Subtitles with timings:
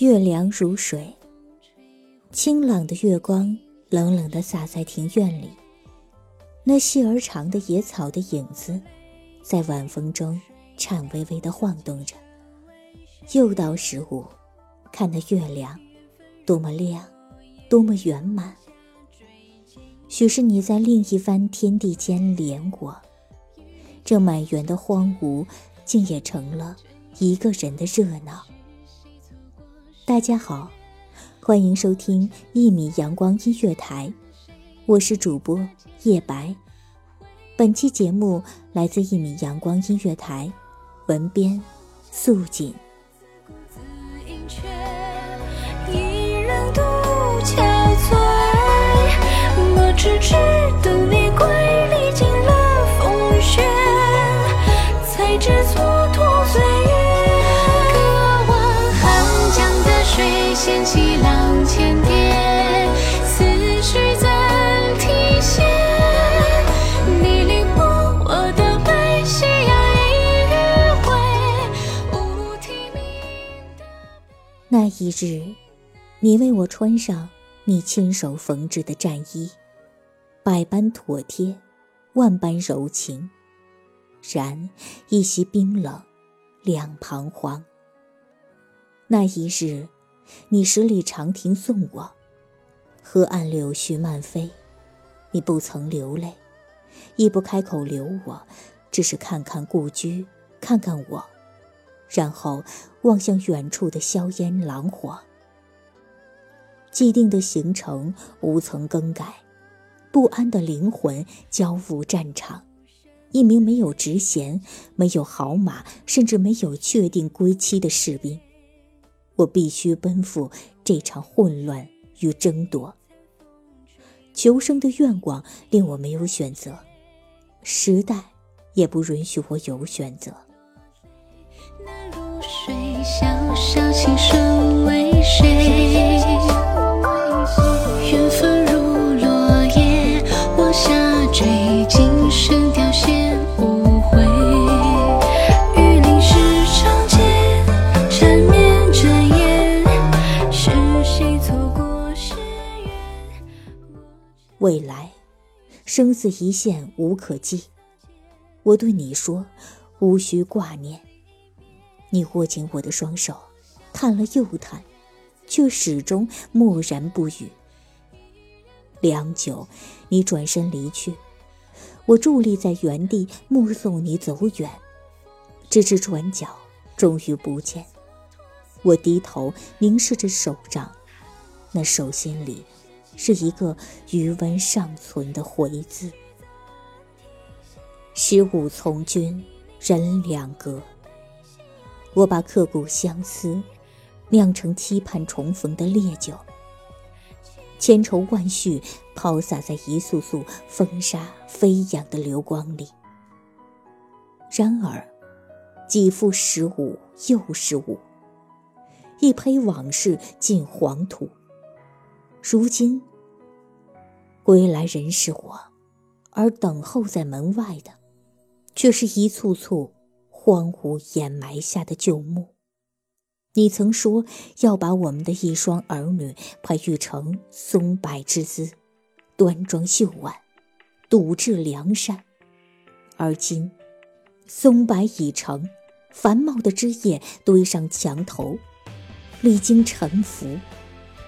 [0.00, 1.14] 月凉如水，
[2.32, 3.54] 清朗的月光
[3.90, 5.50] 冷冷地洒在庭院里，
[6.64, 8.80] 那细而长的野草的影子，
[9.42, 10.40] 在晚风中
[10.78, 12.16] 颤巍巍地晃动着。
[13.32, 14.24] 又到十五，
[14.90, 15.78] 看那月亮，
[16.46, 17.04] 多么亮，
[17.68, 18.56] 多么圆满。
[20.08, 22.96] 许是你在另一番天地间怜我，
[24.02, 25.46] 这满园的荒芜，
[25.84, 26.74] 竟也成了
[27.18, 28.46] 一个人的热闹。
[30.10, 30.68] 大家好，
[31.40, 34.12] 欢迎收听一米阳光音乐台，
[34.84, 35.64] 我是主播
[36.02, 36.52] 叶白。
[37.56, 40.52] 本期节目来自一米阳光音乐台，
[41.06, 41.62] 文编
[42.10, 42.74] 素锦。
[60.62, 62.12] 掀起浪千叠，
[63.24, 63.42] 思
[63.80, 65.08] 绪暂停
[65.40, 65.62] 歇。
[67.22, 67.82] 你凌波
[68.26, 69.72] 我的悲，夕阳
[70.04, 70.12] 一
[70.44, 70.52] 余
[71.02, 71.08] 晖，
[72.12, 73.00] 无题名
[73.78, 73.86] 的。
[74.68, 75.54] 那一日，
[76.18, 77.30] 你为我穿上
[77.64, 79.50] 你亲手缝制的战衣，
[80.42, 81.56] 百般妥帖，
[82.12, 83.30] 万般柔情，
[84.34, 84.68] 然
[85.08, 86.02] 一袭冰冷，
[86.62, 87.64] 两彷徨。
[89.06, 89.88] 那一日，
[90.48, 92.12] 你十里长亭送我，
[93.02, 94.50] 河岸柳絮漫飞，
[95.30, 96.34] 你不曾流泪，
[97.16, 98.42] 亦不开口留我，
[98.90, 100.26] 只是看看故居，
[100.60, 101.24] 看看我。
[102.08, 102.64] 然后
[103.02, 105.20] 望向远处的硝烟狼火。
[106.90, 109.42] 既定的行程无曾更改，
[110.10, 112.66] 不安的灵魂交付战场。
[113.30, 114.60] 一名没有职衔、
[114.96, 118.40] 没有好马，甚至没有确定归期的士兵，
[119.40, 120.50] 我必须奔赴
[120.84, 121.88] 这场混乱
[122.20, 122.94] 与争夺。
[124.34, 126.78] 求生的愿望令我没有选择，
[127.62, 128.16] 时代
[128.74, 130.32] 也不允许我有选择。
[131.84, 136.09] 那如水潇潇，情深为谁？
[156.00, 157.64] 生死一线无可寄。
[158.62, 159.44] 我对你说，
[159.98, 160.98] 无需挂念。
[162.08, 163.36] 你握紧我的双手，
[163.92, 164.82] 叹了又叹，
[165.46, 167.50] 却始终默然不语。
[169.02, 169.68] 良久，
[170.08, 171.14] 你转身离去，
[172.06, 174.70] 我伫立在原地，目送你走远，
[175.68, 176.48] 直至转角，
[176.96, 177.84] 终于不见。
[178.80, 180.90] 我低头凝视着手掌，
[181.72, 182.64] 那手心里
[183.22, 183.76] 是一个
[184.12, 186.10] 余温尚存的回字。
[188.14, 189.44] 十五从军，
[189.78, 190.80] 人两隔。
[192.14, 193.62] 我把刻骨相思
[194.30, 196.34] 酿成期盼重逢的烈酒，
[197.78, 198.80] 千愁万绪
[199.14, 202.88] 抛洒在一束束风沙飞扬的流光里。
[204.50, 205.06] 然而，
[205.86, 207.98] 几复十五又十五，
[209.20, 211.28] 一胚往事进黄土。
[212.42, 213.02] 如今，
[214.50, 215.60] 归来人是我，
[216.32, 217.92] 而等候在门外的，
[218.74, 219.92] 却是一簇簇。
[220.28, 222.56] 荒芜掩埋下的旧墓，
[223.54, 224.24] 你曾说
[224.62, 228.72] 要把我们的一双儿女培育成松柏之姿，
[229.36, 230.34] 端庄秀婉，
[231.08, 232.24] 笃志良善。
[233.18, 233.70] 而今，
[234.48, 235.70] 松柏已成，
[236.10, 238.58] 繁茂的枝叶堆上墙头，
[239.42, 240.58] 历经沉浮，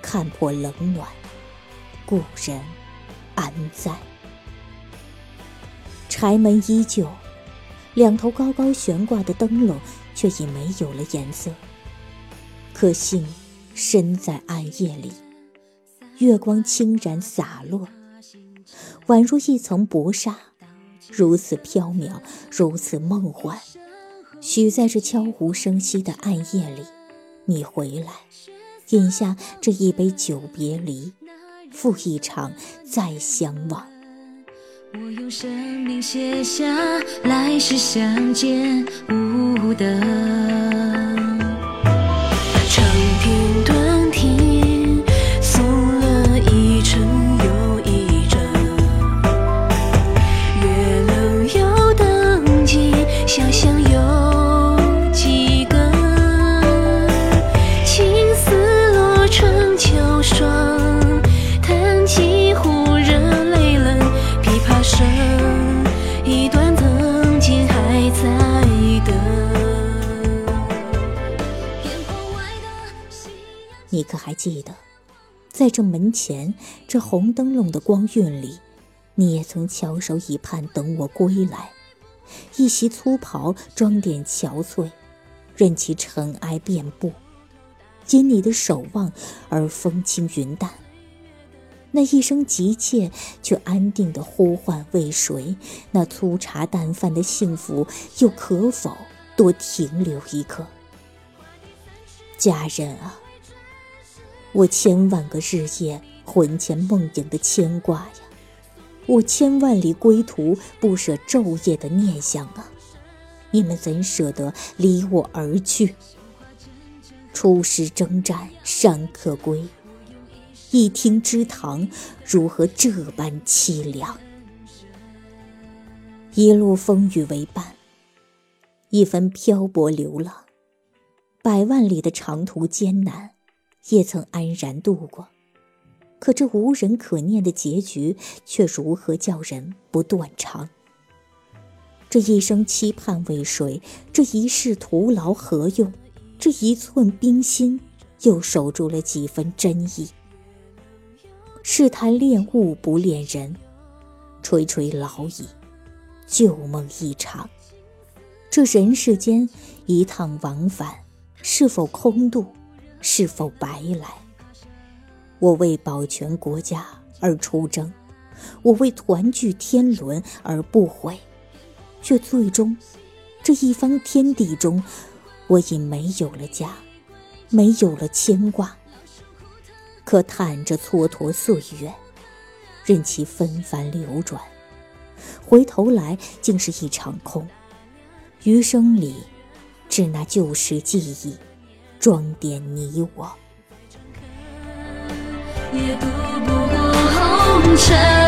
[0.00, 1.08] 看破冷暖，
[2.06, 2.62] 故人
[3.38, 3.92] 安在？
[6.08, 7.08] 柴门依旧。
[7.94, 9.76] 两头高高悬挂的灯笼
[10.14, 11.50] 却已没有了颜色。
[12.72, 13.26] 可幸
[13.74, 15.12] 身在暗夜里，
[16.18, 17.88] 月光轻然洒落，
[19.08, 20.38] 宛如一层薄纱，
[21.10, 22.20] 如此飘渺，
[22.52, 23.58] 如此梦幻。
[24.40, 26.84] 许在这悄无声息的暗夜里，
[27.46, 28.12] 你回来，
[28.90, 31.12] 饮下这一杯酒别离，
[31.70, 32.52] 赴一场
[32.84, 33.84] 再相望。
[34.94, 35.50] 我用生
[35.82, 36.64] 命写下
[37.24, 41.07] 来世相见无得。
[73.90, 74.74] 你可还记得，
[75.50, 76.54] 在这门前
[76.86, 78.58] 这红灯笼的光晕里，
[79.14, 81.70] 你也曾翘首以盼等我归来。
[82.56, 84.90] 一袭粗袍装点憔悴，
[85.56, 87.12] 任其尘埃遍布，
[88.10, 89.10] 因你的守望
[89.48, 90.70] 而风轻云淡。
[91.90, 93.10] 那一声急切
[93.42, 95.56] 却安定的呼唤为谁？
[95.90, 97.86] 那粗茶淡饭的幸福
[98.18, 98.94] 又可否
[99.34, 100.66] 多停留一刻？
[102.36, 103.18] 家人啊！
[104.52, 108.12] 我千万个日夜魂牵梦萦的牵挂呀，
[109.06, 112.70] 我千万里归途不舍昼夜的念想啊，
[113.50, 115.94] 你们怎舍得离我而去？
[117.32, 119.62] 出师征战山可归，
[120.70, 121.88] 一听之堂
[122.26, 124.18] 如何这般凄凉？
[126.34, 127.74] 一路风雨为伴，
[128.90, 130.34] 一分漂泊流浪，
[131.42, 133.37] 百万里的长途艰难。
[133.88, 135.28] 也曾安然度过，
[136.18, 140.68] 可这无人可念的结局，却如何叫人不断肠？
[142.10, 143.80] 这一生期盼为谁？
[144.12, 145.92] 这一世徒劳何用？
[146.38, 147.80] 这一寸冰心，
[148.22, 150.08] 又守住了几分真意？
[151.62, 153.54] 试谈恋物不恋人，
[154.42, 155.46] 垂垂老矣，
[156.26, 157.48] 旧梦一场。
[158.50, 159.48] 这人世间
[159.86, 160.94] 一趟往返，
[161.42, 162.46] 是否空度？
[163.00, 164.08] 是否白来？
[165.38, 166.84] 我为保全国家
[167.20, 167.92] 而出征，
[168.62, 171.18] 我为团聚天伦而不悔，
[172.02, 172.76] 却最终，
[173.42, 174.82] 这一方天地中，
[175.46, 176.74] 我已没有了家，
[177.50, 178.76] 没有了牵挂。
[180.04, 181.94] 可叹这蹉跎岁月，
[182.84, 184.42] 任其纷繁流转，
[185.46, 187.46] 回头来竟是一场空。
[188.42, 189.14] 余生里，
[189.88, 191.36] 只那旧时记忆。
[192.00, 193.28] 装点你我，
[195.72, 196.06] 也渡
[196.44, 198.27] 不过红尘。